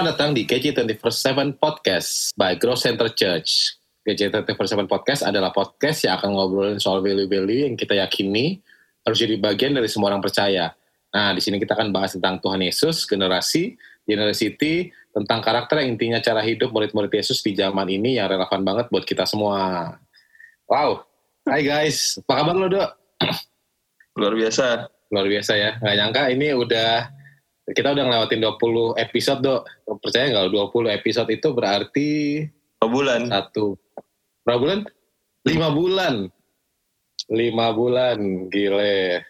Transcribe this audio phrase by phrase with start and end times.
[0.00, 3.76] Selamat datang di KC 24/7 Podcast by Growth Center Church.
[4.00, 8.64] KC 24/7 Podcast adalah podcast yang akan ngobrolin soal value-value yang kita yakini
[9.04, 10.72] harus jadi bagian dari semua orang percaya.
[11.12, 13.76] Nah, di sini kita akan bahas tentang Tuhan Yesus, generasi,
[14.08, 18.88] generosity, tentang karakter yang intinya cara hidup murid-murid Yesus di zaman ini yang relevan banget
[18.88, 20.00] buat kita semua.
[20.64, 21.04] Wow.
[21.44, 22.90] Hai guys, apa kabar lo, Dok?
[24.16, 24.88] Luar biasa.
[25.12, 25.76] Luar biasa ya.
[25.76, 27.19] Gak nyangka ini udah
[27.70, 29.62] kita udah ngelewatin 20 episode dok.
[30.02, 32.10] Percaya nggak 20 episode itu berarti
[32.80, 33.20] berapa bulan.
[33.28, 33.66] Satu.
[34.42, 34.80] Berapa bulan?
[35.46, 36.14] Lima bulan.
[37.30, 38.18] Lima bulan.
[38.50, 39.22] Gile.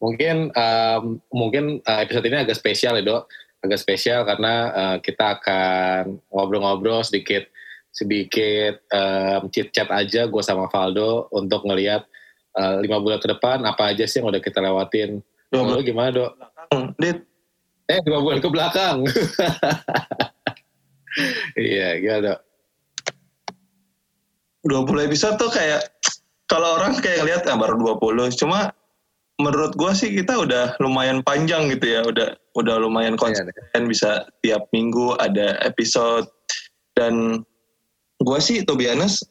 [0.00, 3.22] Mungkin um, mungkin uh, episode ini agak spesial ya dok.
[3.60, 7.44] Agak spesial karena uh, kita akan ngobrol-ngobrol sedikit
[7.90, 12.06] sedikit um, chit chat aja gue sama Valdo untuk ngelihat
[12.54, 15.20] uh, lima bulan ke depan apa aja sih yang udah kita lewatin.
[15.50, 16.32] Dok, gimana dok?
[16.98, 17.26] Dit,
[17.90, 19.02] Eh dua bulan ke belakang.
[21.58, 22.38] iya, gimana?
[24.62, 25.88] 20 episode tuh kayak
[26.46, 28.70] kalau orang kayak ngeliat ah, baru 20, cuma
[29.40, 33.88] menurut gua sih kita udah lumayan panjang gitu ya, udah udah lumayan iya, konsisten iya,
[33.88, 34.10] bisa
[34.44, 36.28] tiap minggu ada episode.
[36.94, 37.42] Dan
[38.22, 39.26] gua sih to be honest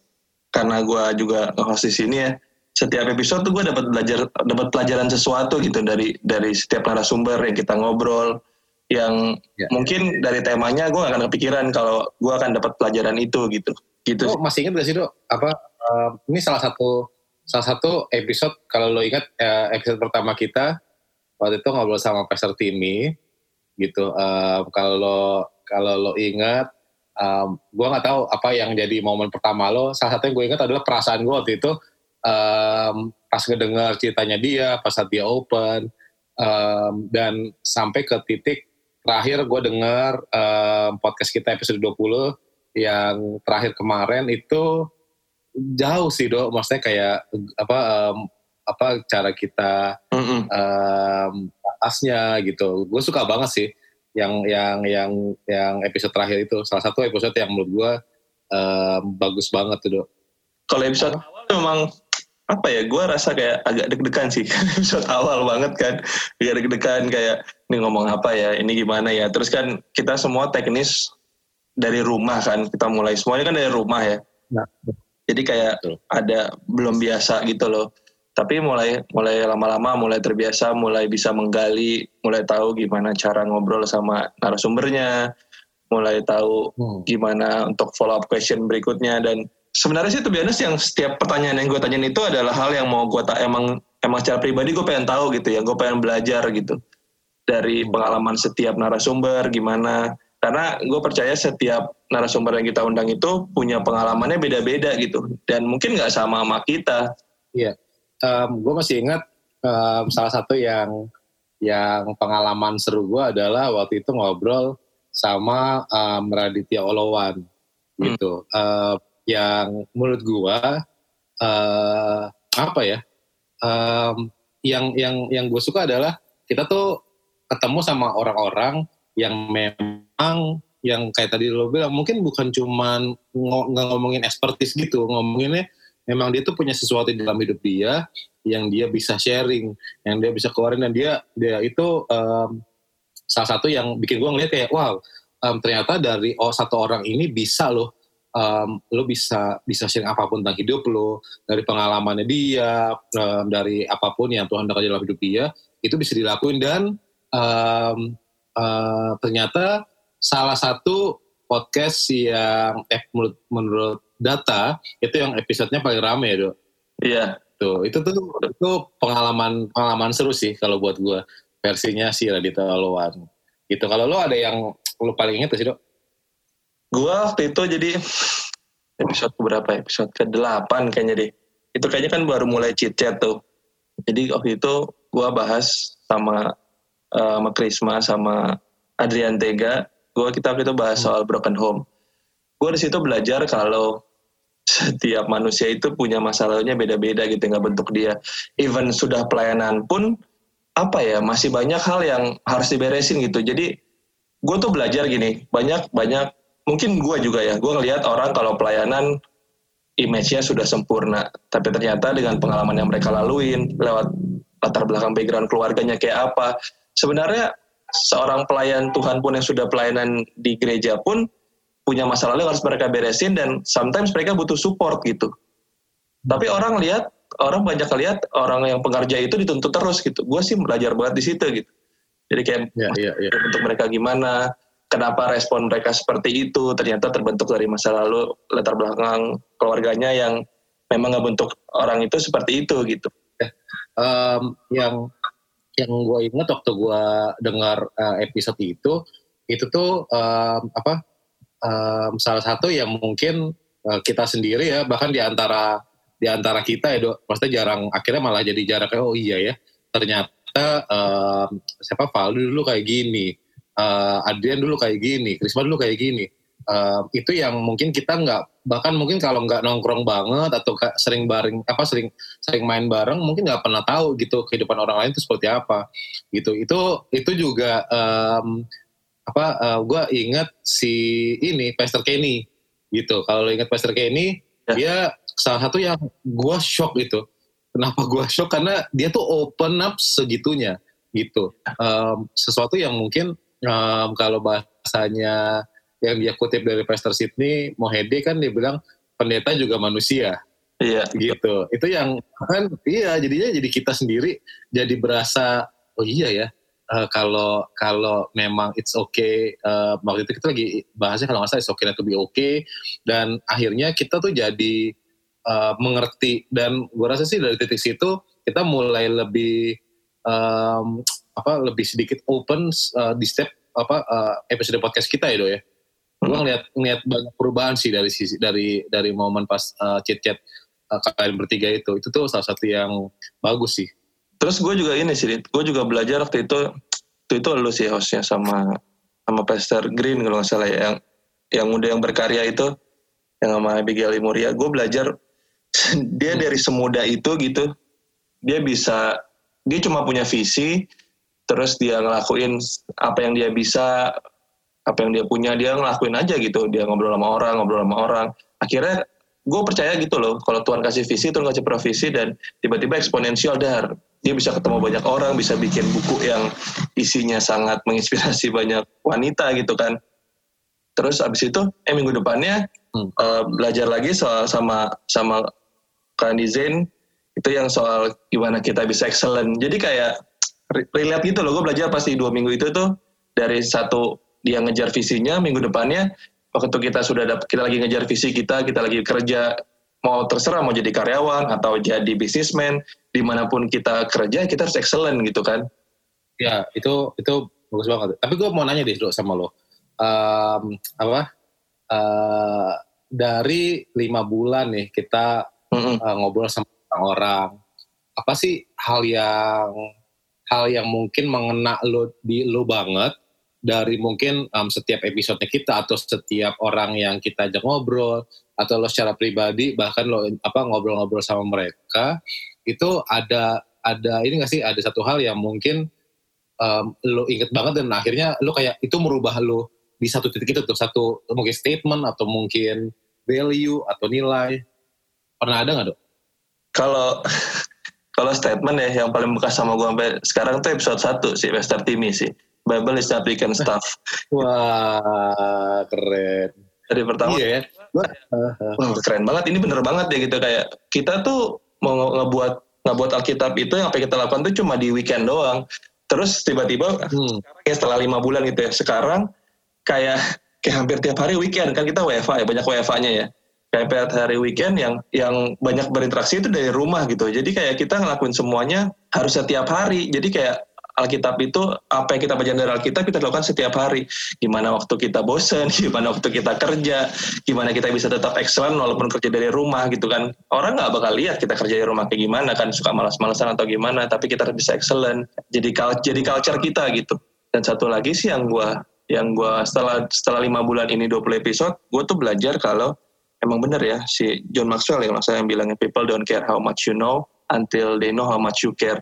[0.50, 2.30] karena gua juga nge-host di sini ya,
[2.74, 7.54] setiap episode tuh gue dapat belajar dapat pelajaran sesuatu gitu dari dari setiap narasumber yang
[7.54, 8.40] kita ngobrol
[8.90, 9.70] yang ya.
[9.70, 13.72] mungkin dari temanya gue gak akan kepikiran kalau gue akan dapat pelajaran itu gitu.
[14.02, 15.14] Gitu oh, masih ingat gak sih dok?
[15.30, 17.06] Apa uh, ini salah satu
[17.46, 20.82] salah satu episode kalau lo ingat uh, episode pertama kita
[21.38, 23.14] waktu itu ngobrol sama Pastor Timmy
[23.78, 25.22] gitu uh, kalau lo
[25.66, 26.74] kalau lo ingat
[27.14, 29.94] um, gue nggak tahu apa yang jadi momen pertama lo.
[29.94, 31.72] Salah satu yang gue ingat adalah perasaan gue waktu itu
[32.26, 35.94] um, pas ngedengar ceritanya dia pas saat dia open
[36.40, 38.69] um, dan sampai ke titik
[39.10, 44.86] terakhir gue dengar um, podcast kita episode 20 yang terakhir kemarin itu
[45.74, 46.54] jauh sih dok.
[46.54, 47.18] Maksudnya kayak
[47.58, 47.80] apa
[48.14, 48.30] um,
[48.70, 50.42] apa cara kita mm -hmm.
[50.46, 51.34] um,
[51.82, 52.86] asnya gitu.
[52.86, 53.68] Gue suka banget sih
[54.14, 55.12] yang yang yang
[55.50, 56.62] yang episode terakhir itu.
[56.62, 57.92] Salah satu episode yang menurut gue
[58.54, 60.08] um, bagus banget tuh dok.
[60.70, 61.80] Kalau episode awal memang
[62.50, 64.44] apa ya gue rasa kayak agak deg-degan sih.
[64.76, 65.94] Episode awal banget kan.
[66.42, 68.58] Agak deg-degan kayak ini ngomong apa ya?
[68.58, 69.30] Ini gimana ya?
[69.30, 71.14] Terus kan kita semua teknis
[71.78, 72.66] dari rumah kan.
[72.66, 74.18] Kita mulai semuanya kan dari rumah ya.
[74.50, 74.66] Nah.
[75.30, 75.96] jadi kayak Betul.
[76.10, 77.94] ada belum biasa gitu loh.
[78.34, 84.26] Tapi mulai mulai lama-lama mulai terbiasa mulai bisa menggali mulai tahu gimana cara ngobrol sama
[84.42, 85.30] narasumbernya
[85.94, 87.06] mulai tahu hmm.
[87.06, 91.68] gimana untuk follow up question berikutnya dan sebenarnya sih tuh biasa yang setiap pertanyaan yang
[91.70, 95.06] gue tanyain itu adalah hal yang mau gue tak emang emang secara pribadi gue pengen
[95.06, 95.62] tahu gitu ya.
[95.62, 96.80] Gue pengen belajar gitu
[97.46, 100.16] dari pengalaman setiap narasumber gimana.
[100.40, 105.28] Karena gue percaya setiap narasumber yang kita undang itu punya pengalamannya beda-beda gitu.
[105.44, 107.12] Dan mungkin nggak sama sama kita.
[107.52, 107.76] Iya.
[108.20, 109.22] Um, gue masih ingat
[109.64, 111.12] um, salah satu yang
[111.60, 114.80] yang pengalaman seru gue adalah waktu itu ngobrol
[115.12, 117.44] sama um, Raditya Olowan
[118.00, 118.48] gitu.
[118.48, 118.56] Hmm.
[118.56, 118.96] uh,
[119.30, 120.82] yang menurut gua
[121.38, 122.24] uh,
[122.58, 123.00] apa ya
[123.62, 124.34] um,
[124.66, 126.20] yang yang yang gue suka adalah
[126.50, 127.00] kita tuh
[127.48, 128.84] ketemu sama orang-orang
[129.16, 135.68] yang memang yang kayak tadi lo bilang mungkin bukan cuman nggak ngomongin expertise gitu ngomonginnya
[136.08, 138.08] memang dia tuh punya sesuatu di dalam hidup dia
[138.48, 139.76] yang dia bisa sharing
[140.08, 142.64] yang dia bisa keluarin dan dia dia itu um,
[143.28, 144.98] salah satu yang bikin gue ngeliat kayak wow
[145.44, 147.99] um, ternyata dari oh, satu orang ini bisa loh
[148.34, 153.86] um, lo bisa bisa sharing apa pun tentang hidup lo dari pengalamannya dia um, dari
[153.86, 156.82] apa pun yang Tuhan dapat dalam hidup dia itu bisa dilakuin dan
[157.32, 158.00] um,
[158.58, 159.88] uh, ternyata
[160.20, 161.18] salah satu
[161.50, 166.56] podcast yang eh, menurut menurut data itu yang episodenya paling rame ya dok?
[167.02, 167.26] Iya.
[167.60, 168.16] Tuh itu tuh
[168.46, 168.70] itu
[169.04, 171.20] pengalaman pengalaman seru sih kalau buat gue
[171.60, 173.28] versinya si Radita Alowan
[173.68, 175.76] gitu kalau lo ada yang lo paling inget sih dok
[176.90, 177.90] Gua waktu itu jadi
[179.04, 181.32] episode berapa episode ke delapan kayaknya deh.
[181.78, 183.42] Itu kayaknya kan baru mulai chit chat tuh.
[184.10, 186.54] Jadi waktu itu gua bahas sama
[187.14, 188.58] uh, sama Krisma sama
[188.98, 189.86] Adrian Tega.
[190.18, 191.86] Gua kita waktu itu bahas soal broken home.
[192.58, 194.02] Gua di situ belajar kalau
[194.70, 198.18] setiap manusia itu punya masalahnya beda-beda gitu nggak bentuk dia.
[198.58, 200.18] Even sudah pelayanan pun
[200.74, 203.46] apa ya masih banyak hal yang harus diberesin gitu.
[203.46, 203.78] Jadi
[204.40, 206.32] gue tuh belajar gini banyak banyak
[206.70, 209.18] mungkin gue juga ya gue ngelihat orang kalau pelayanan
[209.98, 214.14] image-nya sudah sempurna tapi ternyata dengan pengalaman yang mereka laluin lewat
[214.62, 216.62] latar belakang background keluarganya kayak apa
[216.94, 217.58] sebenarnya
[217.94, 221.26] seorang pelayan Tuhan pun yang sudah pelayanan di gereja pun
[221.90, 225.34] punya masalah yang harus mereka beresin dan sometimes mereka butuh support gitu.
[226.30, 227.10] Tapi orang lihat,
[227.42, 230.22] orang banyak lihat orang yang pengerja itu dituntut terus gitu.
[230.28, 231.72] Gue sih belajar banget di situ gitu.
[232.30, 233.32] Jadi kayak Ya, ya, ya.
[233.34, 234.54] untuk mereka gimana,
[234.90, 240.42] kenapa respon mereka seperti itu, ternyata terbentuk dari masa lalu latar belakang keluarganya yang
[240.90, 243.08] memang ngebentuk orang itu seperti itu gitu.
[244.00, 244.44] Em,
[244.74, 245.08] yang
[245.78, 247.04] yang gue inget waktu gue
[247.40, 248.94] dengar eh, episode itu
[249.48, 250.94] itu tuh em, apa
[251.64, 253.54] em, salah satu yang mungkin
[253.88, 255.80] eh, kita sendiri ya bahkan di antara
[256.20, 259.54] di antara kita ya maksudnya jarang akhirnya malah jadi jarak oh iya ya
[259.92, 261.50] ternyata em,
[261.80, 263.36] siapa Valdo dulu kayak gini
[263.80, 266.26] eh, Adrian dulu kayak gini Krisma dulu kayak gini.
[266.70, 271.66] Eh, itu yang mungkin kita nggak bahkan mungkin kalau nggak nongkrong banget atau sering bareng
[271.66, 272.12] apa sering
[272.44, 275.88] sering main bareng mungkin nggak pernah tahu gitu kehidupan orang lain itu seperti apa
[276.36, 276.54] gitu.
[276.54, 278.68] Itu itu juga em,
[279.26, 279.46] apa
[279.86, 280.94] gue ingat si
[281.42, 282.46] ini Pastor Kenny
[282.94, 283.26] gitu.
[283.26, 284.76] Kalau lo ingat Pastor Kenny Ya.
[284.78, 284.96] dia
[285.34, 287.26] salah satu yang gue shock gitu.
[287.74, 288.54] Kenapa gue shock?
[288.54, 290.78] Karena dia tuh open up segitunya
[291.10, 291.58] gitu.
[291.66, 293.34] Em, sesuatu yang mungkin
[293.64, 295.64] em, kalau bahasanya
[296.00, 298.80] yang dia kutip dari Pastor Sydney Mohede kan dia bilang
[299.20, 300.40] pendeta juga manusia
[300.80, 301.04] Iya.
[301.12, 304.40] gitu itu yang kan iya jadinya jadi kita sendiri
[304.72, 305.68] jadi berasa
[306.00, 306.48] oh iya ya
[306.96, 311.60] eh, kalau kalau memang it's okay eh, waktu itu kita lagi bahasnya kalau nggak salah
[311.60, 312.64] it's okay to be okay
[313.04, 314.96] dan akhirnya kita tuh jadi
[315.44, 318.16] eh, mengerti dan gue rasa sih dari titik situ
[318.48, 319.76] kita mulai lebih
[320.24, 321.04] em,
[321.40, 323.48] apa lebih sedikit open eh, di step
[323.80, 325.60] apa eh, episode podcast kita ya do ya?
[326.20, 330.36] Gue ngeliat ngeliat banyak perubahan sih dari sisi dari dari momen pas uh, chit chat
[331.16, 331.96] kalian bertiga itu.
[331.96, 333.08] Itu tuh salah satu yang
[333.40, 333.88] bagus sih.
[334.40, 338.24] Terus gue juga ini sih, gue juga belajar waktu itu, waktu itu lu sih hostnya
[338.24, 338.72] sama
[339.28, 340.96] sama Pastor Green kalau nggak salah ya, yang
[341.52, 342.72] yang muda yang berkarya itu,
[343.44, 344.56] yang sama Abigail Muria.
[344.56, 345.12] Gue belajar
[346.20, 347.76] dia dari semuda itu gitu,
[348.40, 349.20] dia bisa,
[349.68, 350.88] dia cuma punya visi,
[351.50, 352.62] terus dia ngelakuin
[353.02, 354.14] apa yang dia bisa,
[354.86, 358.28] apa yang dia punya dia ngelakuin aja gitu, dia ngobrol sama orang, ngobrol sama orang.
[358.62, 359.02] Akhirnya
[359.50, 363.98] gue percaya gitu loh, kalau Tuhan kasih visi, Tuhan kasih provisi dan tiba-tiba eksponensial dar
[364.22, 366.54] dia bisa ketemu banyak orang, bisa bikin buku yang
[366.94, 369.98] isinya sangat menginspirasi banyak wanita gitu kan.
[370.94, 373.14] Terus abis itu, eh minggu depannya Hmm.
[373.22, 375.46] eh, belajar lagi soal sama sama
[376.50, 376.90] Zain
[377.38, 379.62] itu yang soal gimana kita bisa excellent.
[379.62, 380.20] Jadi kayak
[380.72, 381.58] relate gitu loh.
[381.60, 382.96] Gue belajar pasti dua minggu itu tuh
[383.34, 386.14] dari satu dia ngejar visinya, minggu depannya
[386.56, 389.54] waktu kita sudah dapet, kita lagi ngejar visi kita, kita lagi kerja
[390.00, 392.80] mau terserah mau jadi karyawan atau jadi bisnismen
[393.12, 395.68] di mana pun kita kerja kita harus excellent gitu kan
[396.40, 399.52] ya itu itu bagus banget tapi gue mau nanya deh dulu sama lo
[400.00, 401.22] Em, apa
[401.92, 402.74] eh,
[403.12, 405.44] dari lima bulan nih kita
[405.76, 406.00] Mm-mm.
[406.00, 407.60] eh, ngobrol sama orang
[408.16, 409.76] apa sih hal yang
[410.50, 413.14] hal yang mungkin mengena lo di lo banget
[413.60, 418.24] dari mungkin em, setiap episode kita atau setiap orang yang kita ajak ngobrol
[418.56, 422.20] atau lo secara pribadi bahkan lo apa ngobrol-ngobrol sama mereka
[422.64, 425.88] itu ada ada ini gak sih ada satu hal yang mungkin
[426.60, 430.62] em, lo inget banget dan akhirnya lo kayak itu merubah lo di satu titik itu
[430.64, 432.96] tuh satu mungkin statement atau mungkin
[433.28, 434.64] value atau nilai
[435.36, 436.00] pernah ada nggak dok?
[436.72, 437.20] kalau
[438.20, 441.88] kalau statement ya yang paling bekas sama gue sampai sekarang tuh episode 1 sih Western
[441.88, 442.28] Timmy sih.
[442.68, 443.80] Bible is not weekend stuff.
[444.36, 446.52] Wah keren.
[446.90, 447.38] dari pertama.
[447.38, 447.62] Iya ya.
[447.96, 448.06] Gua,
[448.76, 449.56] wah keren banget.
[449.56, 450.36] Ini bener banget ya gitu.
[450.36, 452.54] Kayak kita tuh mau nge- ngebuat
[452.90, 455.64] ngebuat Alkitab itu yang apa kita lakukan tuh cuma di weekend doang.
[456.10, 459.30] Terus tiba-tiba hmm, kayak setelah lima bulan gitu ya sekarang
[459.86, 460.20] kayak
[460.60, 463.26] kayak hampir tiap hari weekend kan kita WFA ya banyak WFA-nya ya
[463.70, 467.30] kayak hari weekend yang yang banyak berinteraksi itu dari rumah gitu.
[467.30, 470.10] Jadi kayak kita ngelakuin semuanya harus setiap hari.
[470.10, 470.66] Jadi kayak
[471.00, 471.64] Alkitab itu
[471.96, 474.04] apa yang kita baca dari Alkitab kita lakukan setiap hari.
[474.44, 477.08] Gimana waktu kita bosen gimana waktu kita kerja
[477.48, 480.36] gimana kita bisa tetap excellent walaupun kerja dari rumah gitu kan.
[480.52, 484.12] Orang nggak bakal lihat kita kerja dari rumah kayak gimana kan suka malas-malasan atau gimana
[484.12, 485.30] tapi kita harus bisa excellent.
[485.56, 485.72] Jadi
[486.04, 487.16] jadi culture kita gitu.
[487.50, 491.74] Dan satu lagi sih yang gua yang gua setelah setelah lima bulan ini 20 episode
[491.90, 492.94] gue tuh belajar kalau
[493.44, 496.88] emang bener ya si John Maxwell yang maksudnya yang bilangnya people don't care how much
[496.88, 499.00] you know until they know how much you care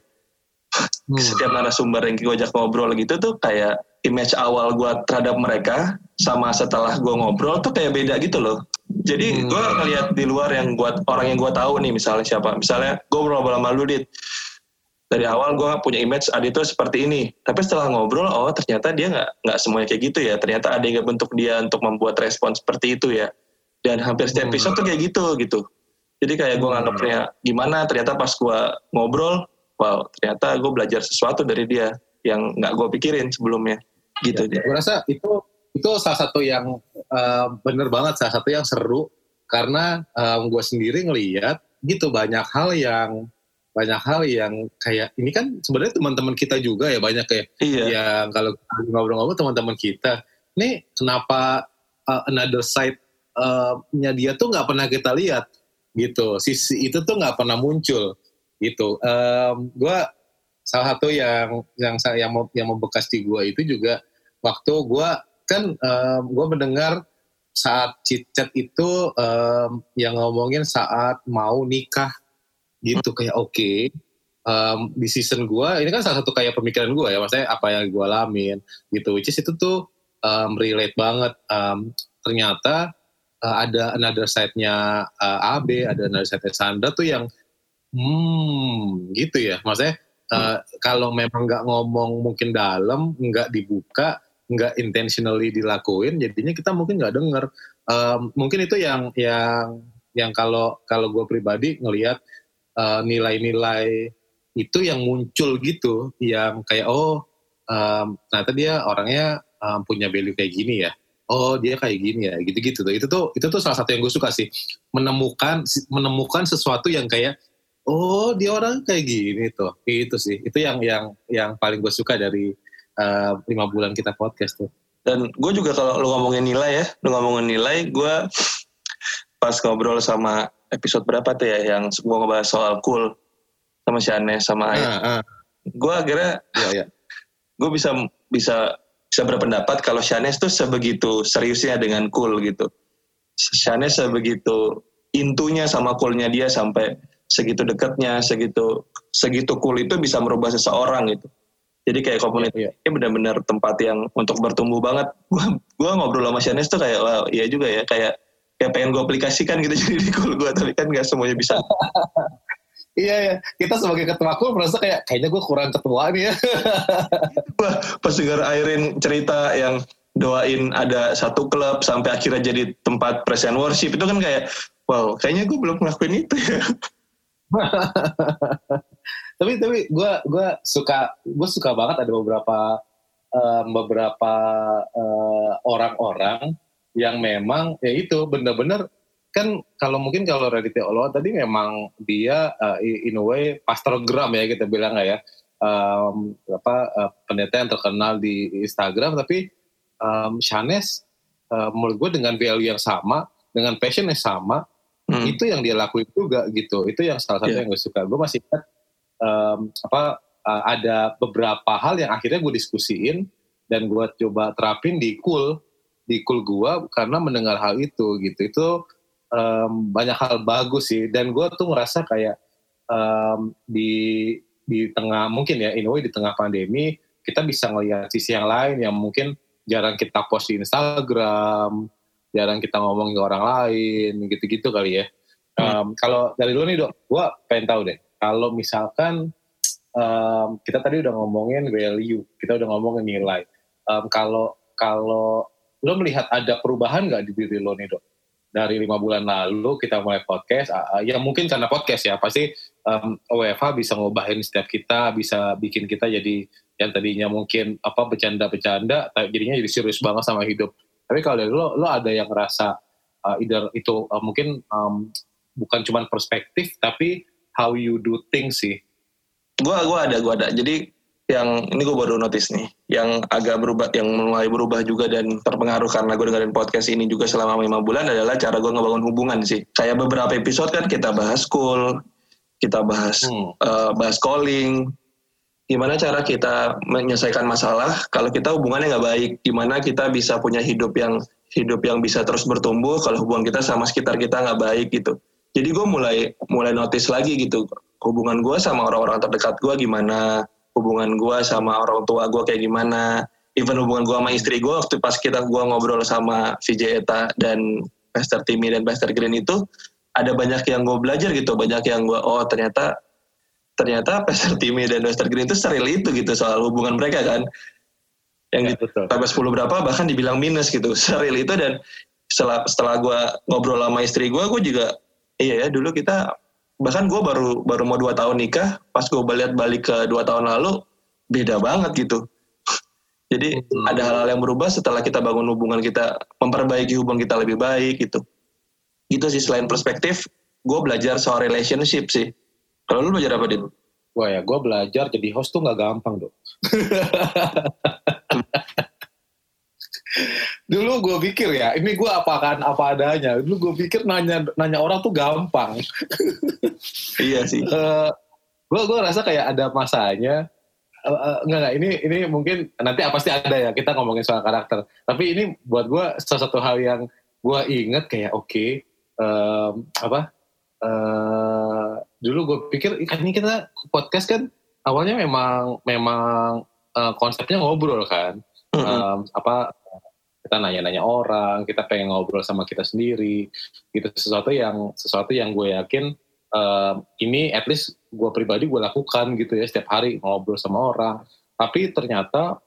[1.10, 1.18] hmm.
[1.18, 6.54] setiap narasumber yang gue ajak ngobrol gitu tuh kayak image awal gue terhadap mereka sama
[6.54, 8.64] setelah gue ngobrol tuh kayak beda gitu loh.
[9.04, 9.52] Jadi Hmm.
[9.52, 13.20] gue ngeliat di luar yang gua orang yang gue tahu nih misalnya siapa, misalnya gue
[13.20, 14.08] ngobrol sama Ludit,
[15.08, 19.08] dari awal gue punya image Adi itu seperti ini tapi setelah ngobrol oh ternyata dia
[19.08, 23.00] nggak nggak semuanya kayak gitu ya ternyata ada yang bentuk dia untuk membuat respon seperti
[23.00, 23.32] itu ya
[23.88, 25.64] dan hampir setiap episode tuh kayak gitu gitu.
[26.20, 27.88] Jadi kayak gue nganggapnya gimana?
[27.88, 28.60] Ternyata pas gue
[28.92, 29.48] ngobrol
[29.80, 31.96] wow ternyata gue belajar sesuatu dari dia
[32.28, 33.80] yang nggak gue pikirin sebelumnya.
[34.26, 34.50] Gitu.
[34.52, 35.40] Ya, gue rasa itu
[35.72, 39.08] itu salah satu yang uh, bener banget salah satu yang seru.
[39.48, 43.32] Karena um, gue sendiri ngeliat gitu banyak hal yang
[43.72, 47.86] banyak hal yang kayak ini kan sebenarnya teman-teman kita juga ya banyak kayak iya.
[47.94, 48.58] yang kalau
[48.92, 50.26] ngobrol-ngobrol teman-teman kita.
[50.58, 51.70] Nih kenapa
[52.10, 52.98] uh, another side
[53.38, 55.46] uh, dia tuh nggak pernah kita lihat
[55.94, 56.42] gitu.
[56.42, 58.18] Sisi itu tuh nggak pernah muncul
[58.62, 58.98] gitu.
[59.02, 59.98] Um, gue
[60.66, 64.04] salah satu yang yang saya yang yang membekas di gue itu juga
[64.44, 65.10] waktu gue
[65.48, 67.08] kan um, gue mendengar
[67.56, 72.12] saat cicet itu um, yang ngomongin saat mau nikah
[72.86, 73.16] gitu.
[73.18, 73.90] Kayak oke okay,
[74.46, 77.90] um, di season gue ini kan salah satu kayak pemikiran gue ya maksudnya apa yang
[77.90, 78.58] gue alamin
[78.94, 79.18] gitu.
[79.18, 79.90] Which is itu tuh
[80.22, 81.34] um, relate banget.
[81.50, 82.97] Um, ternyata
[83.44, 87.26] uh, ada another side-nya uh, AB ada another side-nya Sandra tuh yang
[87.94, 89.58] hmm gitu ya.
[89.64, 89.98] Maksudnya
[90.34, 90.82] uh, hmm.
[90.82, 97.16] kalau memang nggak ngomong mungkin dalam nggak dibuka nggak intentionally dilakuin jadinya kita mungkin nggak
[97.16, 97.44] denger.
[97.88, 99.84] Um, mungkin itu yang yang
[100.18, 102.18] yang kalau kalau gue pribadi ngelihat
[102.74, 104.10] eh, nilai-nilai
[104.58, 107.22] itu yang muncul gitu yang kayak oh
[107.70, 110.92] um, ternyata dia orangnya um, punya value kayak gini ya
[111.28, 114.14] oh dia kayak gini ya gitu-gitu tuh itu tuh itu tuh salah satu yang gue
[114.14, 114.48] suka sih
[114.96, 117.36] menemukan menemukan sesuatu yang kayak
[117.88, 122.16] oh dia orang kayak gini tuh itu sih itu yang yang yang paling gue suka
[122.20, 122.56] dari
[123.00, 124.72] uh, lima bulan kita podcast tuh
[125.08, 128.14] dan gue juga kalau lu ngomongin nilai ya lu ngomongin nilai gue
[129.40, 133.16] pas ngobrol sama episode berapa tuh ya yang gue ngebahas soal cool
[133.88, 134.84] sama Shane sama Ayat.
[134.84, 135.22] Uh, uh.
[135.68, 136.86] Gue akhirnya ya, ya.
[137.60, 137.96] gue bisa
[138.28, 138.76] bisa
[139.08, 142.68] bisa berpendapat kalau Shane tuh sebegitu seriusnya dengan cool gitu.
[143.38, 144.84] Shane sebegitu
[145.16, 146.98] intunya sama coolnya dia sampai
[147.32, 148.86] segitu dekatnya, segitu
[149.16, 151.28] segitu cool itu bisa merubah seseorang gitu.
[151.88, 152.72] Jadi kayak komunitas ya, ya.
[152.84, 155.08] ini benar-benar tempat yang untuk bertumbuh banget.
[155.32, 155.46] Gue
[155.80, 158.20] gua ngobrol sama Shanes tuh kayak wow, iya juga ya kayak
[158.58, 161.62] kayak pengen gue aplikasikan gitu jadi di cool gue tapi kan gak semuanya bisa
[162.98, 166.34] Iya ya, kita sebagai ketua cool merasa kayak kayaknya gue kurang ketua nih ya.
[167.62, 169.86] Wah, pas dengar Airin cerita yang
[170.18, 174.50] doain ada satu klub sampai akhirnya jadi tempat present worship itu kan kayak
[174.90, 176.58] wow, kayaknya gue belum ngelakuin itu ya.
[179.40, 182.82] tapi tapi gue gue suka gue suka banget ada beberapa
[183.30, 184.34] um, beberapa
[184.90, 186.58] uh, orang-orang
[186.98, 188.90] yang memang ya itu benar-benar
[189.38, 194.50] kan kalau mungkin kalau Raditya Oloa tadi memang dia uh, in a way pastorgram ya
[194.50, 195.22] kita bilang ya
[195.62, 199.54] um, apa uh, pendeta yang terkenal di Instagram tapi
[200.02, 201.06] um, Shanes
[201.54, 204.66] uh, menurut gue dengan value yang sama dengan passion yang sama
[205.06, 205.26] hmm.
[205.30, 207.62] itu yang dia lakuin juga gitu itu yang salah satu yeah.
[207.62, 208.64] yang gue suka gue masih ingat
[209.22, 210.04] um, apa
[210.50, 213.30] uh, ada beberapa hal yang akhirnya gue diskusiin
[213.70, 215.62] dan gue coba terapin di cool
[216.08, 218.68] di cool gue karena mendengar hal itu gitu itu
[219.32, 221.08] um, banyak hal bagus sih.
[221.12, 222.36] Dan gue tuh ngerasa kayak
[222.88, 224.36] um, di
[224.68, 228.84] di tengah mungkin ya in way di tengah pandemi kita bisa ngelihat sisi yang lain
[228.84, 231.88] yang mungkin jarang kita post di Instagram
[232.36, 235.06] jarang kita ngomong ke orang lain gitu-gitu kali ya.
[235.58, 239.34] Um, kalau dari lu nih dok gue pengen tahu deh kalau misalkan
[239.98, 243.42] um, kita tadi udah ngomongin value kita udah ngomongin nilai.
[243.88, 245.48] Um, kalau kalau
[245.82, 248.04] lo melihat ada perubahan nggak di diri lo nih dok?
[248.48, 252.50] Dari lima bulan lalu kita mulai podcast, uh, ya mungkin karena podcast ya, pasti
[252.88, 259.12] um, WFH bisa ngobahin setiap kita, bisa bikin kita jadi yang tadinya mungkin apa bercanda-bercanda,
[259.30, 260.74] jadinya jadi serius banget sama hidup.
[261.08, 262.68] Tapi kalau dari lo, lo ada yang ngerasa
[263.28, 263.38] uh,
[263.76, 265.12] itu uh, mungkin um,
[265.58, 267.26] bukan cuma perspektif, tapi
[267.58, 268.78] how you do things sih.
[269.58, 270.48] Gua, gua ada, gua ada.
[270.54, 270.97] Jadi
[271.28, 275.92] yang ini gue baru notice nih, yang agak berubah, yang mulai berubah juga dan terpengaruh
[275.92, 279.68] karena gue dengerin podcast ini juga selama lima bulan adalah cara gue ngebangun hubungan sih.
[279.76, 282.00] Kayak beberapa episode kan kita bahas school,
[282.64, 283.60] kita bahas hmm.
[283.60, 284.88] uh, bahas calling,
[285.68, 290.96] gimana cara kita menyelesaikan masalah kalau kita hubungannya nggak baik, gimana kita bisa punya hidup
[290.96, 291.20] yang
[291.52, 295.20] hidup yang bisa terus bertumbuh kalau hubungan kita sama sekitar kita nggak baik gitu.
[295.52, 297.68] Jadi gue mulai mulai notice lagi gitu
[298.04, 300.46] hubungan gue sama orang-orang terdekat gue gimana,
[300.78, 303.26] hubungan gue sama orang tua gue kayak gimana.
[303.58, 307.82] Even hubungan gue sama istri gue waktu pas kita gue ngobrol sama VJ Eta dan
[308.14, 309.66] Pastor Timmy dan Pastor Green itu
[310.14, 311.58] ada banyak yang gue belajar gitu.
[311.58, 312.98] Banyak yang gue oh ternyata
[313.78, 317.42] ternyata Pastor Timmy dan Western Green itu seril itu gitu soal hubungan mereka kan.
[318.56, 318.84] Yang Ya, gitu.
[318.88, 319.06] betul.
[319.12, 320.96] sampai 10 berapa bahkan dibilang minus gitu.
[320.98, 321.82] Seril itu dan
[322.28, 324.86] setelah setelah gue ngobrol sama istri gue gue juga
[325.40, 326.36] iya ya dulu kita
[326.78, 330.46] bahkan gue baru baru mau dua tahun nikah pas gue lihat balik ke dua tahun
[330.46, 330.82] lalu
[331.34, 332.30] beda banget gitu
[333.34, 333.86] jadi Hmm.
[333.90, 338.22] ada hal-hal yang berubah setelah kita bangun hubungan kita memperbaiki hubungan kita lebih baik gitu
[339.10, 340.30] gitu sih selain perspektif
[340.64, 342.30] gue belajar soal relationship sih
[342.86, 343.64] kalau lu belajar apa dit
[344.18, 346.34] Wah ya, gue belajar jadi host tuh nggak gampang dong.
[350.68, 353.40] Dulu gue pikir ya, ini gue apakan apa adanya.
[353.40, 355.80] Dulu gue pikir nanya nanya orang tuh gampang.
[357.28, 357.64] iya sih
[358.68, 360.52] gue gue rasa kayak ada masanya.
[361.08, 364.84] Eh, eh, enggak enggak ini ini mungkin nanti pasti ada ya kita ngomongin soal karakter.
[365.08, 367.02] Tapi ini buat gue salah satu hal yang
[367.40, 368.66] gue inget kayak oke
[369.22, 370.34] em, apa
[370.78, 374.42] eh dulu gue pikir kan ini kita podcast kan
[374.84, 378.44] awalnya memang memang eh, konsepnya ngobrol kan.
[378.76, 379.72] Em, apa
[380.48, 383.52] kita nanya-nanya orang kita pengen ngobrol sama kita sendiri.
[383.92, 386.16] Gitu sesuatu yang sesuatu yang gue yakin
[386.56, 391.16] em, ini at least gue pribadi gue lakukan gitu ya setiap hari ngobrol sama orang.
[391.60, 392.64] Tapi ternyata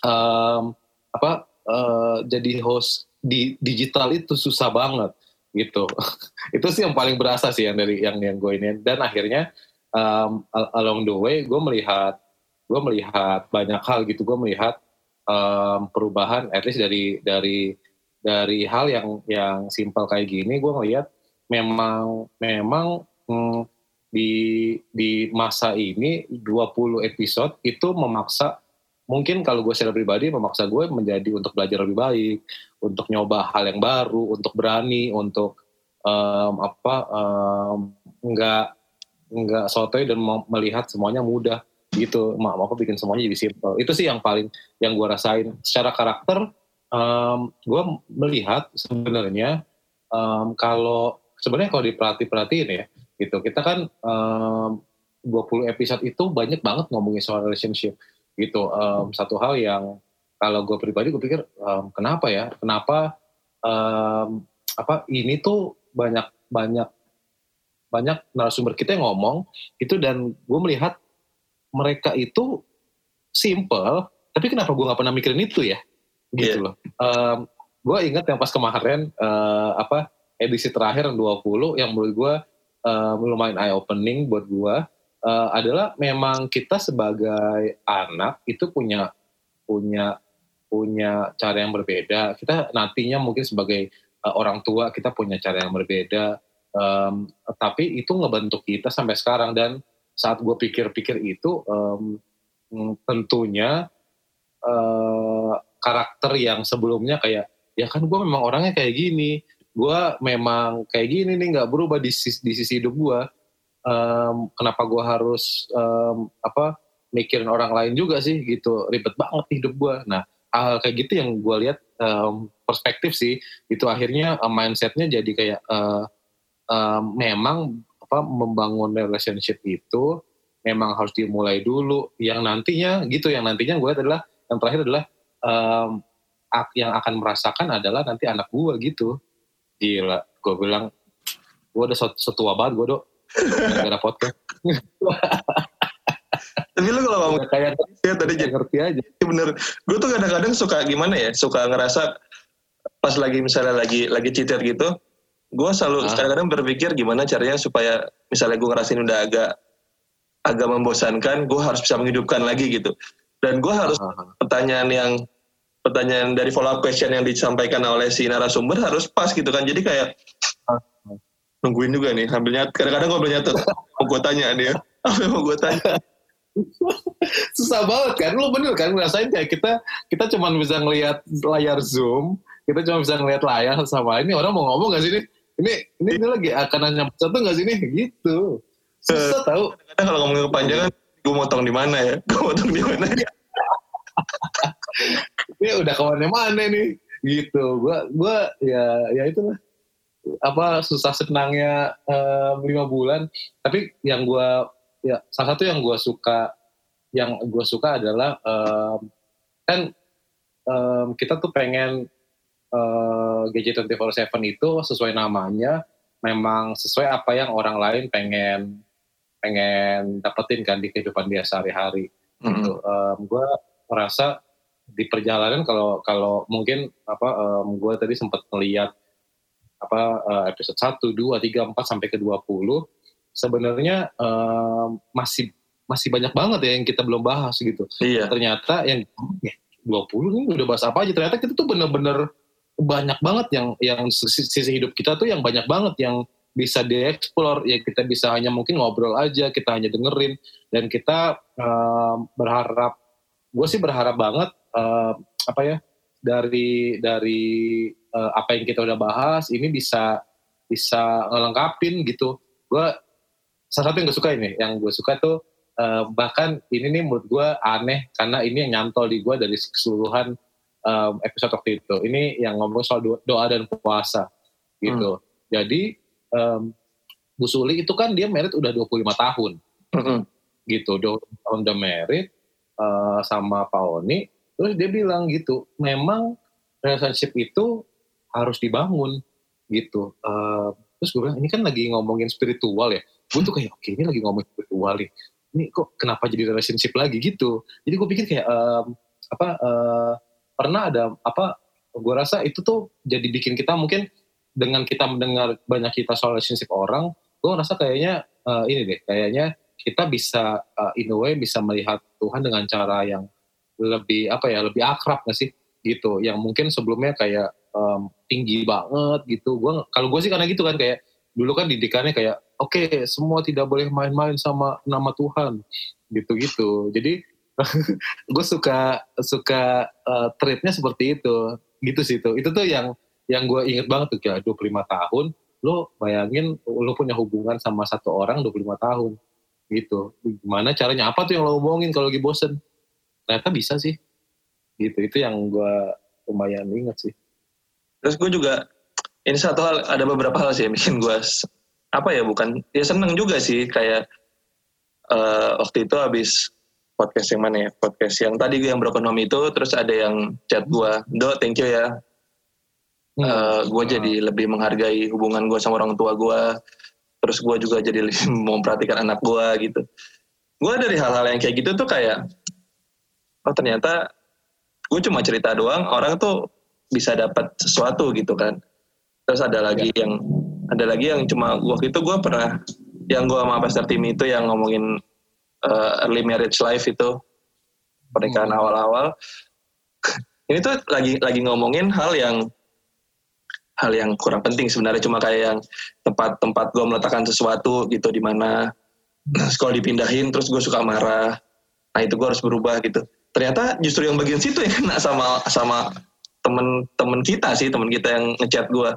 [0.00, 0.72] em,
[1.12, 5.12] apa eh, jadi host di digital itu susah banget
[5.54, 5.84] gitu.
[6.56, 8.68] Itu sih yang paling berasa sih yang dari yang yang gue ini.
[8.80, 9.52] Dan akhirnya
[9.94, 12.18] um, al- along the way gue melihat
[12.66, 14.24] gue melihat banyak hal gitu.
[14.24, 14.80] Gue melihat
[15.26, 17.74] um, perubahan at least dari dari
[18.22, 21.10] dari hal yang yang simpel kayak gini gue melihat
[21.50, 23.66] memang memang mm,
[24.12, 24.30] di
[24.92, 28.60] di masa ini 20 episode itu memaksa
[29.10, 32.38] mungkin kalau gue secara pribadi memaksa gue menjadi untuk belajar lebih baik
[32.78, 35.58] untuk nyoba hal yang baru untuk berani untuk
[36.06, 37.78] em, apa em,
[38.22, 38.66] nggak
[39.32, 42.36] nggak sotoy dan melihat semuanya mudah gitu.
[42.40, 44.48] Mak aku bikin semuanya jadi simple itu sih yang paling
[44.80, 45.56] yang gue rasain.
[45.60, 46.50] Secara karakter
[46.92, 49.64] em, gue melihat sebenarnya
[50.08, 52.84] em, kalau sebenarnya kalau diperhati perhatiin ya
[53.20, 53.40] gitu.
[53.44, 54.70] Kita kan em,
[55.22, 57.96] 20 episode itu banyak banget ngomongin soal relationship
[58.40, 58.72] gitu.
[58.72, 60.00] Em, satu hal yang
[60.40, 62.50] kalau gue pribadi gue pikir em, kenapa ya?
[62.56, 63.20] Kenapa
[63.60, 66.88] em, apa ini tuh banyak banyak
[67.92, 69.44] banyak narasumber kita yang ngomong
[69.76, 70.96] itu dan gue melihat
[71.72, 72.60] mereka itu
[73.32, 75.78] simple tapi kenapa gue nggak pernah mikirin itu ya?
[76.32, 76.64] Gitu Iya.
[76.64, 76.74] loh.
[77.82, 80.08] Gue ingat yang pas kemarin eh, apa
[80.38, 82.34] edisi terakhir yang 20 yang menurut gue
[82.88, 84.76] eh, lumayan eye opening buat gue
[85.26, 89.10] eh, adalah memang kita sebagai anak itu punya
[89.66, 90.16] punya
[90.72, 92.38] punya cara yang berbeda.
[92.40, 96.38] Kita nantinya mungkin sebagai eh, orang tua kita punya cara yang berbeda.
[96.72, 97.28] Em,
[97.60, 103.88] tapi itu ngebentuk kita sampai sekarang dan saat gue pikir-pikir itu mm, tentunya
[104.62, 109.42] eh, karakter yang sebelumnya kayak ya kan gue memang orangnya kayak gini.
[109.72, 113.20] Gue memang kayak gini nih nggak berubah di sisi, di sisi hidup gue
[113.82, 116.78] Em, kenapa gue harus em, apa
[117.10, 118.86] mikirin orang lain juga sih gitu.
[118.86, 120.22] Ribet banget hidup gue nah
[120.54, 125.60] hal kayak gitu yang gue lihat em, perspektif sih itu akhirnya em, mindsetnya jadi kayak
[125.66, 126.04] eh,
[126.70, 130.20] em, memang apa membangun relationship itu
[130.68, 132.12] memang harus dimulai dulu.
[132.20, 134.20] Yang nantinya gitu yang nantinya gue adalah
[134.52, 135.04] yang terakhir adalah
[136.52, 139.16] ak- yang akan merasakan adalah nanti anak gue gitu.
[139.80, 140.92] Gila gue bilang
[141.72, 143.02] gue udah set- setua banget gue dok.
[143.32, 144.36] Gara-gara podcast.
[146.76, 149.02] Tapi lu kalau ngomong kayak ya tadi jadi ngerti aja.
[149.24, 149.56] Bener.
[149.88, 152.20] Gue tuh kadang-kadang suka gimana ya suka ngerasa
[153.00, 155.00] pas lagi misalnya lagi lagi cheater gitu
[155.52, 156.16] gue selalu Ah.
[156.16, 159.50] kadang-kadang berpikir gimana caranya supaya misalnya gue ngerasain udah agak
[160.42, 162.96] agak membosankan gue harus bisa menghidupkan lagi gitu.
[163.44, 165.10] Dan gue harus Ah, pertanyaan yang
[165.82, 169.68] pertanyaan dari follow up question yang disampaikan oleh si narasumber harus pas gitu kan.
[169.68, 170.16] Jadi kayak
[170.72, 170.80] ah,
[171.62, 174.72] nungguin juga nih ambil nyat kadang-kadang gue ambil nyatet mau gue tanya dia
[175.06, 175.92] apa yang mau gue tanya.
[177.56, 179.80] Susah banget kan lu bener kan ngerasain kayak kita
[180.12, 182.36] kita cuma bisa ngelihat layar zoom
[182.68, 185.20] kita cuma bisa ngelihat layar sama ini orang mau ngomong gak sih ini
[185.60, 187.74] ini ini, ini lagi akan nanya satu gak sih ini?
[187.92, 188.62] Gitu.
[189.02, 189.64] Susah tahu.
[189.92, 190.90] kadang kalau ngomongin kepanjangan
[191.22, 192.14] gue motong di mana ya?
[192.24, 193.28] Gue motong di mana ya?
[195.60, 196.98] Ini udah ke mana-mana nih?
[197.22, 197.64] Gitu.
[197.78, 198.84] Gua gua ya
[199.14, 199.58] ya itulah.
[200.42, 203.26] Apa susah senangnya em, lima bulan.
[203.62, 204.70] Tapi yang gua
[205.02, 206.54] ya salah satu yang gua suka
[207.14, 209.00] yang gua suka adalah em,
[209.66, 209.80] kan
[210.66, 212.06] em, kita tuh pengen
[212.72, 215.84] eh, GJ24/7 itu sesuai namanya
[216.22, 218.80] memang sesuai apa yang orang lain pengen
[219.42, 222.08] pengen dapetin kan di kehidupan dia sehari-hari.
[222.42, 222.54] Mm -hmm.
[222.58, 222.72] gitu.
[222.82, 223.46] um, gue
[223.90, 224.38] merasa
[224.86, 228.94] di perjalanan kalau kalau mungkin apa um, gue tadi sempat melihat
[229.82, 232.38] apa uh, episode 1, 2, 3, 4 sampai ke 20
[233.34, 235.50] sebenarnya um, masih
[235.90, 237.84] masih banyak banget ya yang kita belum bahas gitu.
[237.98, 238.30] Iya.
[238.30, 239.02] Ternyata yang
[239.82, 239.90] 20
[240.30, 242.30] nih udah bahas apa aja ternyata kita tuh bener-bener
[242.82, 247.64] banyak banget yang yang sisi hidup kita tuh yang banyak banget yang bisa dieksplor.
[247.64, 250.36] Ya kita bisa hanya mungkin ngobrol aja kita hanya dengerin.
[250.68, 252.98] Dan kita uh, berharap
[253.52, 255.12] gue sih berharap banget uh,
[255.48, 255.76] apa ya
[256.22, 257.42] dari dari
[258.14, 260.20] uh, apa yang kita udah bahas ini bisa
[260.68, 262.40] bisa ngelengkapin gitu.
[262.68, 262.86] Gue
[263.68, 265.40] salah satu yang gue suka ini yang gue suka tuh
[265.80, 270.36] uh, bahkan ini nih menurut gue aneh karena ini yang nyantol di gue dari keseluruhan
[270.86, 274.28] um, episode waktu itu ini yang ngomong soal doa dan puasa
[274.82, 275.22] gitu hmm.
[275.50, 275.82] jadi
[276.34, 276.74] um,
[277.42, 279.52] Bu Suli itu kan dia merit udah 25 tahun.
[279.92, 280.20] Mm-hmm.
[280.70, 282.30] Gitu, 20 tahun udah merit
[282.78, 284.30] uh, sama Pak Oni.
[284.54, 286.38] Terus dia bilang gitu, memang
[286.84, 287.82] relationship itu
[288.30, 289.18] harus dibangun
[289.66, 290.14] gitu.
[290.22, 290.70] Uh,
[291.02, 293.02] terus gue bilang, ini kan lagi ngomongin spiritual ya.
[293.32, 295.10] Gue tuh kayak, oke okay, ini lagi ngomongin spiritual nih.
[295.52, 297.66] Ini kok kenapa jadi relationship lagi gitu.
[297.82, 298.94] Jadi gue pikir kayak, um,
[299.34, 300.14] apa, uh,
[300.54, 301.58] pernah ada, apa,
[301.92, 304.08] gue rasa itu tuh jadi bikin kita mungkin
[304.52, 309.56] dengan kita mendengar banyak kita soal relationship orang, gue ngerasa kayaknya uh, ini deh, kayaknya
[309.82, 313.26] kita bisa uh, in a way bisa melihat Tuhan dengan cara yang
[313.80, 315.50] lebih apa ya, lebih akrab gak sih
[315.82, 316.22] gitu.
[316.22, 319.58] Yang mungkin sebelumnya kayak um, tinggi banget gitu.
[319.58, 323.40] Gue kalau gue sih karena gitu kan kayak dulu kan didikannya kayak oke okay, semua
[323.42, 325.64] tidak boleh main-main sama nama Tuhan
[326.12, 326.92] gitu-gitu.
[326.94, 327.24] Jadi
[328.34, 331.58] gue suka suka uh, treatnya seperti itu.
[331.82, 332.30] Gitu sih itu.
[332.38, 332.94] Itu tuh yang
[333.30, 335.26] yang gue inget banget tuh kayak 25 tahun
[335.62, 339.12] lo bayangin lo punya hubungan sama satu orang 25 tahun.
[339.70, 340.00] Gitu.
[340.42, 341.14] Gimana caranya?
[341.14, 342.58] Apa tuh yang lo omongin kalau lagi bosen?
[343.24, 343.94] Ternyata bisa sih.
[344.76, 344.98] Gitu.
[344.98, 345.74] Itu yang gue
[346.26, 347.14] lumayan inget sih.
[348.02, 348.66] Terus gue juga
[349.22, 351.16] ini satu hal ada beberapa hal sih yang bikin gue
[351.92, 353.70] apa ya bukan ya seneng juga sih.
[353.70, 354.10] Kayak
[355.14, 356.50] uh, waktu itu habis
[357.02, 357.70] podcast yang mana ya?
[357.74, 361.66] Podcast yang tadi gue yang berokonomi itu terus ada yang chat gue do thank you
[361.66, 361.98] ya.
[363.18, 363.26] Hmm.
[363.26, 366.40] uh, eh, gue jadi lebih menghargai hubungan gue sama orang tua gue
[367.20, 369.80] terus gue juga jadi lebih memperhatikan anak gue gitu.
[370.62, 372.22] Gue dari hal-hal yang kayak gitu tuh kayak
[373.42, 374.06] oh ternyata
[374.86, 376.46] gue cuma cerita doang orang tuh
[376.86, 378.62] bisa dapat sesuatu gitu kan.
[379.26, 380.06] Terus ada lagi ya.
[380.06, 380.22] yang
[380.70, 382.62] ada lagi yang cuma waktu itu gue pernah
[383.10, 385.02] yang gue sama Pastor Tim itu yang ngomongin
[385.66, 387.18] uh, early marriage life itu
[388.12, 388.58] pernikahan hmm.
[388.58, 389.06] awal-awal.
[390.50, 392.36] Ini tuh lagi lagi ngomongin hal yang
[393.80, 395.02] hal yang kurang penting sebenarnya.
[395.02, 395.58] Cuma kayak yang
[396.04, 398.68] tempat-tempat gue meletakkan sesuatu gitu di mana
[399.54, 401.38] sekolah dipindahin terus gue suka marah.
[401.92, 403.02] Nah itu gue harus berubah gitu.
[403.32, 405.88] Ternyata justru yang bagian situ yang kena sama sama
[406.42, 408.90] temen-temen kita sih temen kita yang ngechat gue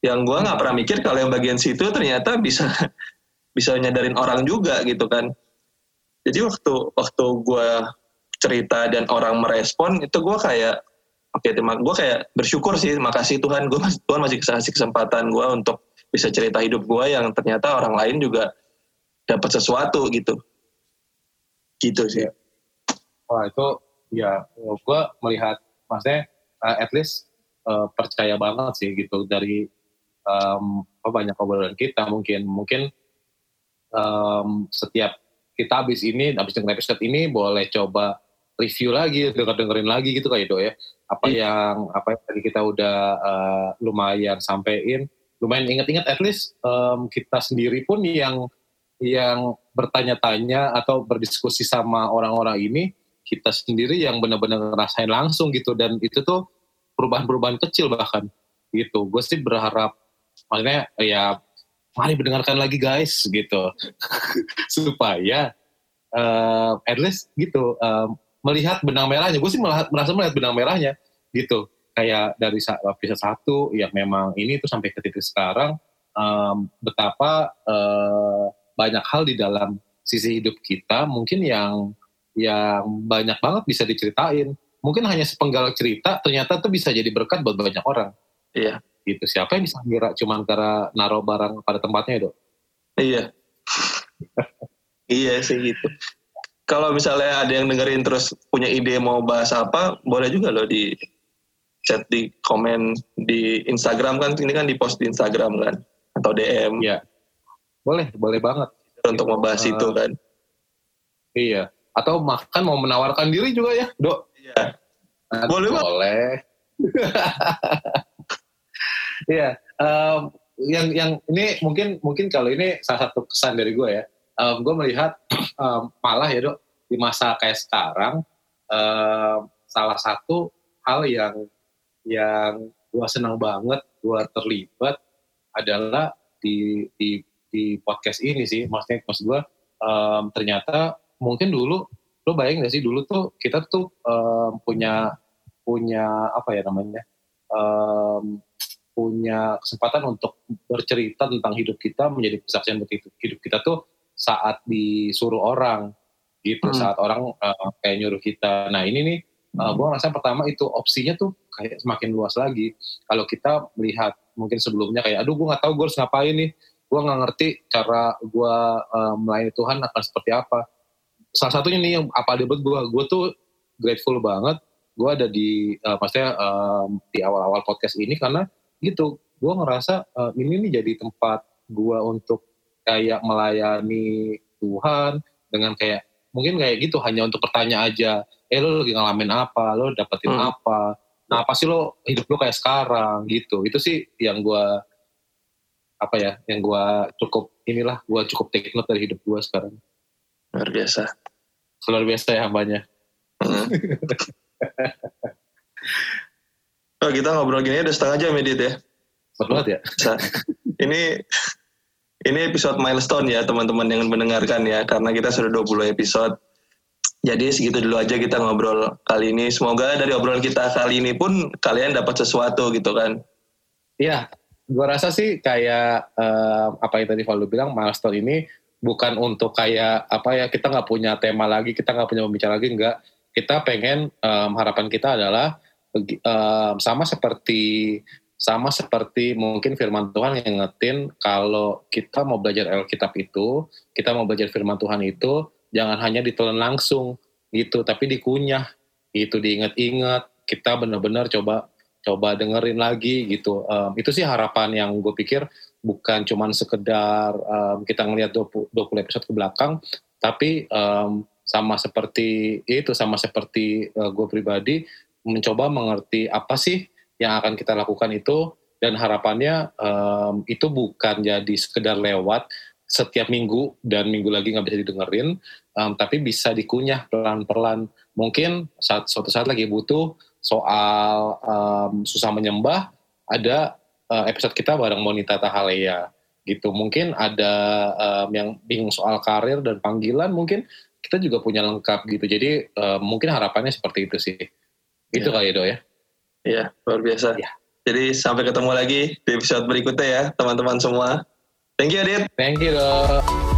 [0.00, 2.72] yang gue nggak pernah mikir kalau yang bagian situ ternyata bisa
[3.56, 5.28] bisa nyadarin orang juga gitu kan
[6.26, 7.68] jadi waktu waktu gue
[8.40, 10.80] cerita dan orang merespon itu gue kayak
[11.36, 13.72] oke terima gue kayak bersyukur sih makasih Tuhan.
[13.72, 18.16] Gue Tuhan masih kasih kesempatan gue untuk bisa cerita hidup gue yang ternyata orang lain
[18.20, 18.52] juga
[19.24, 20.36] dapat sesuatu gitu.
[21.80, 22.28] Gitu sih.
[23.30, 23.66] Wah itu
[24.12, 25.56] ya gue melihat
[25.88, 26.28] maksudnya
[26.60, 27.30] uh, at least
[27.64, 29.64] uh, percaya banget sih gitu dari
[30.28, 32.04] um, banyak obrolan kita.
[32.12, 32.92] Mungkin mungkin
[33.96, 35.16] um, setiap
[35.60, 38.16] kita habis ini habis dengar episode ini boleh coba
[38.60, 40.72] review lagi denger dengerin lagi gitu kayak do ya.
[41.08, 41.36] Apa hmm.
[41.36, 45.08] yang apa yang tadi kita udah uh, lumayan sampein.
[45.40, 48.48] Lumayan ingat-ingat at least um, kita sendiri pun yang
[49.00, 52.82] yang bertanya-tanya atau berdiskusi sama orang-orang ini
[53.24, 55.72] kita sendiri yang benar-benar ngerasain langsung gitu.
[55.72, 56.44] Dan itu tuh
[57.00, 58.28] perubahan-perubahan kecil bahkan
[58.76, 59.08] gitu.
[59.08, 59.96] Gue sih berharap
[60.52, 61.40] makanya ya
[62.00, 63.68] mari mendengarkan lagi guys gitu
[64.74, 65.52] supaya
[66.16, 69.36] uh, at least gitu um, melihat benang merahnya.
[69.36, 70.96] Gue sih merasa melihat benang merahnya
[71.36, 71.68] gitu.
[71.92, 75.76] Kayak dari episode satu ya memang ini tuh sampai ke titik sekarang
[76.16, 81.92] um, betapa uh, banyak hal di dalam sisi hidup kita mungkin yang
[82.32, 84.56] yang banyak banget bisa diceritain.
[84.80, 88.16] Mungkin hanya sepenggal cerita ternyata tuh bisa jadi berkat buat banyak orang.
[88.56, 88.82] Iya.
[89.06, 89.24] Gitu.
[89.24, 92.34] Siapa yang bisa ngira cuman karena naruh barang pada tempatnya, Dok?
[93.00, 93.22] Iya.
[95.10, 95.88] iya sih gitu
[96.70, 100.94] kalau misalnya ada yang dengerin terus punya ide mau bahas apa, boleh juga loh di
[101.82, 102.94] chat di komen
[103.26, 105.74] di Instagram kan ini kan di post di Instagram kan
[106.14, 106.78] atau DM.
[106.78, 107.02] Ya.
[107.82, 108.70] Boleh, boleh banget.
[109.00, 110.10] untuk membahas Uh, itu kan.
[111.32, 111.62] Iya.
[111.96, 114.28] Atau makan mau menawarkan diri juga ya, Dok?
[114.36, 114.76] Iya.
[115.32, 115.70] Nah, Boleh.
[115.72, 116.24] Boleh.
[119.28, 119.58] Iya.
[119.80, 120.22] em,
[120.60, 124.04] yang yang ini mungkin mungkin kalau ini salah satu kesan dari gue ya.
[124.40, 125.16] Em, gue melihat
[125.60, 126.56] em, malah ya dok
[126.88, 128.24] di masa kayak sekarang
[128.68, 130.52] em, salah satu
[130.84, 131.34] hal yang
[132.04, 134.96] yang gue senang banget gue terlibat
[135.56, 138.68] adalah di di di podcast ini sih.
[138.68, 139.40] Maksudnya maksud gue
[139.84, 141.84] em, ternyata mungkin dulu
[142.20, 145.16] lo bayang gak sih dulu tuh kita tuh em, punya
[145.64, 147.02] punya apa ya namanya
[147.52, 148.40] em,
[149.00, 155.40] punya kesempatan untuk bercerita tentang hidup kita menjadi kesaksian buat hidup, kita tuh saat disuruh
[155.40, 155.96] orang
[156.44, 156.68] gitu.
[156.68, 156.76] Hmm.
[156.76, 158.68] saat orang eh, kayak nyuruh kita.
[158.68, 159.18] Nah ini nih
[159.56, 162.76] uh, gue ngerasa pertama itu opsinya tuh kayak semakin luas lagi.
[163.08, 166.50] Kalau kita melihat mungkin sebelumnya kayak aduh gue nggak tahu gue harus ngapain nih.
[166.90, 170.60] Gue nggak ngerti cara gue uh, melayani Tuhan akan seperti apa.
[171.32, 173.24] Salah satunya nih yang apa ada buat gue gue tuh
[173.80, 174.60] grateful banget.
[174.98, 178.44] Gue ada di uh, maksudnya um, di awal-awal podcast ini karena
[178.80, 179.20] gitu.
[179.40, 182.44] Gue ngerasa uh, ini nih jadi tempat gue untuk
[182.84, 186.04] kayak melayani Tuhan dengan kayak
[186.36, 189.78] mungkin kayak gitu hanya untuk bertanya aja eh lo lagi ngalamin apa?
[189.78, 190.50] Lo dapetin Hmm.
[190.52, 190.98] apa?
[191.30, 193.24] Nah apa sih lo hidup lo kayak sekarang?
[193.30, 193.62] Gitu.
[193.64, 194.64] Itu sih yang gue
[196.00, 196.84] apa ya yang gue
[197.20, 199.78] cukup inilah gue cukup take note dari hidup gue sekarang.
[200.52, 201.06] Luar biasa.
[201.88, 202.84] luar biasa ya hambanya.
[203.40, 203.72] Hmm.
[207.02, 208.72] oh, kita ngobrol gini udah setengah jam edit ya.
[209.36, 209.78] Cepet banget ya
[210.80, 211.20] ini
[212.20, 216.34] ini episode milestone ya teman-teman yang mendengarkan ya karena kita sudah 20 episode.
[217.20, 219.52] Jadi segitu dulu aja kita ngobrol kali ini.
[219.52, 223.20] Semoga dari obrolan kita kali ini pun kalian dapat sesuatu gitu kan.
[224.00, 224.32] Iya,
[224.64, 228.36] gue rasa sih kayak eh, apa yang tadi Valdo bilang milestone ini
[228.80, 232.68] bukan untuk kayak apa ya kita nggak punya tema lagi, kita nggak punya pembicara lagi,
[232.72, 232.96] nggak.
[233.30, 235.60] Kita pengen em, harapan kita adalah
[236.78, 237.98] sama seperti
[238.40, 244.24] sama seperti mungkin firman Tuhan yang ngetin kalau kita mau belajar Alkitab itu, kita mau
[244.24, 245.44] belajar firman Tuhan itu
[245.76, 247.20] jangan hanya ditelan langsung
[247.52, 248.64] gitu, tapi dikunyah
[249.12, 250.24] gitu, diingat-ingat.
[250.48, 251.68] Kita benar-benar coba
[252.00, 253.68] coba dengerin lagi gitu.
[253.68, 255.44] Em, itu sih harapan yang gue pikir
[255.84, 259.84] bukan cuman sekedar em, kita ngelihat 20, 20 episode ke belakang,
[260.16, 264.86] tapi em, sama seperti itu, sama seperti eh, gue pribadi
[265.26, 266.88] mencoba mengerti apa sih
[267.20, 272.48] yang akan kita lakukan itu dan harapannya em, itu bukan jadi sekedar lewat
[272.90, 275.38] setiap minggu dan minggu lagi nggak bisa didengerin,
[275.78, 277.86] em, tapi bisa dikunyah pelan-pelan.
[278.18, 282.90] Mungkin saat suatu saat lagi butuh soal em, susah menyembah,
[283.30, 283.78] ada
[284.10, 286.10] eh, episode kita bareng Monita Tahalea
[286.48, 286.74] gitu.
[286.74, 287.52] Mungkin ada
[287.94, 290.66] em, yang bingung soal karir dan panggilan, mungkin
[290.98, 292.26] kita juga punya lengkap gitu.
[292.26, 294.40] Jadi em, mungkin harapannya seperti itu sih.
[295.10, 295.34] Itu Ya.
[295.34, 295.76] kali ya Do ya.
[296.40, 297.28] Iya, luar biasa.
[297.36, 297.50] Iya.
[297.84, 301.24] Jadi sampai ketemu lagi di episode berikutnya ya teman-teman semua.
[301.80, 302.28] Thank you Adit.
[302.36, 303.49] Thank you Do.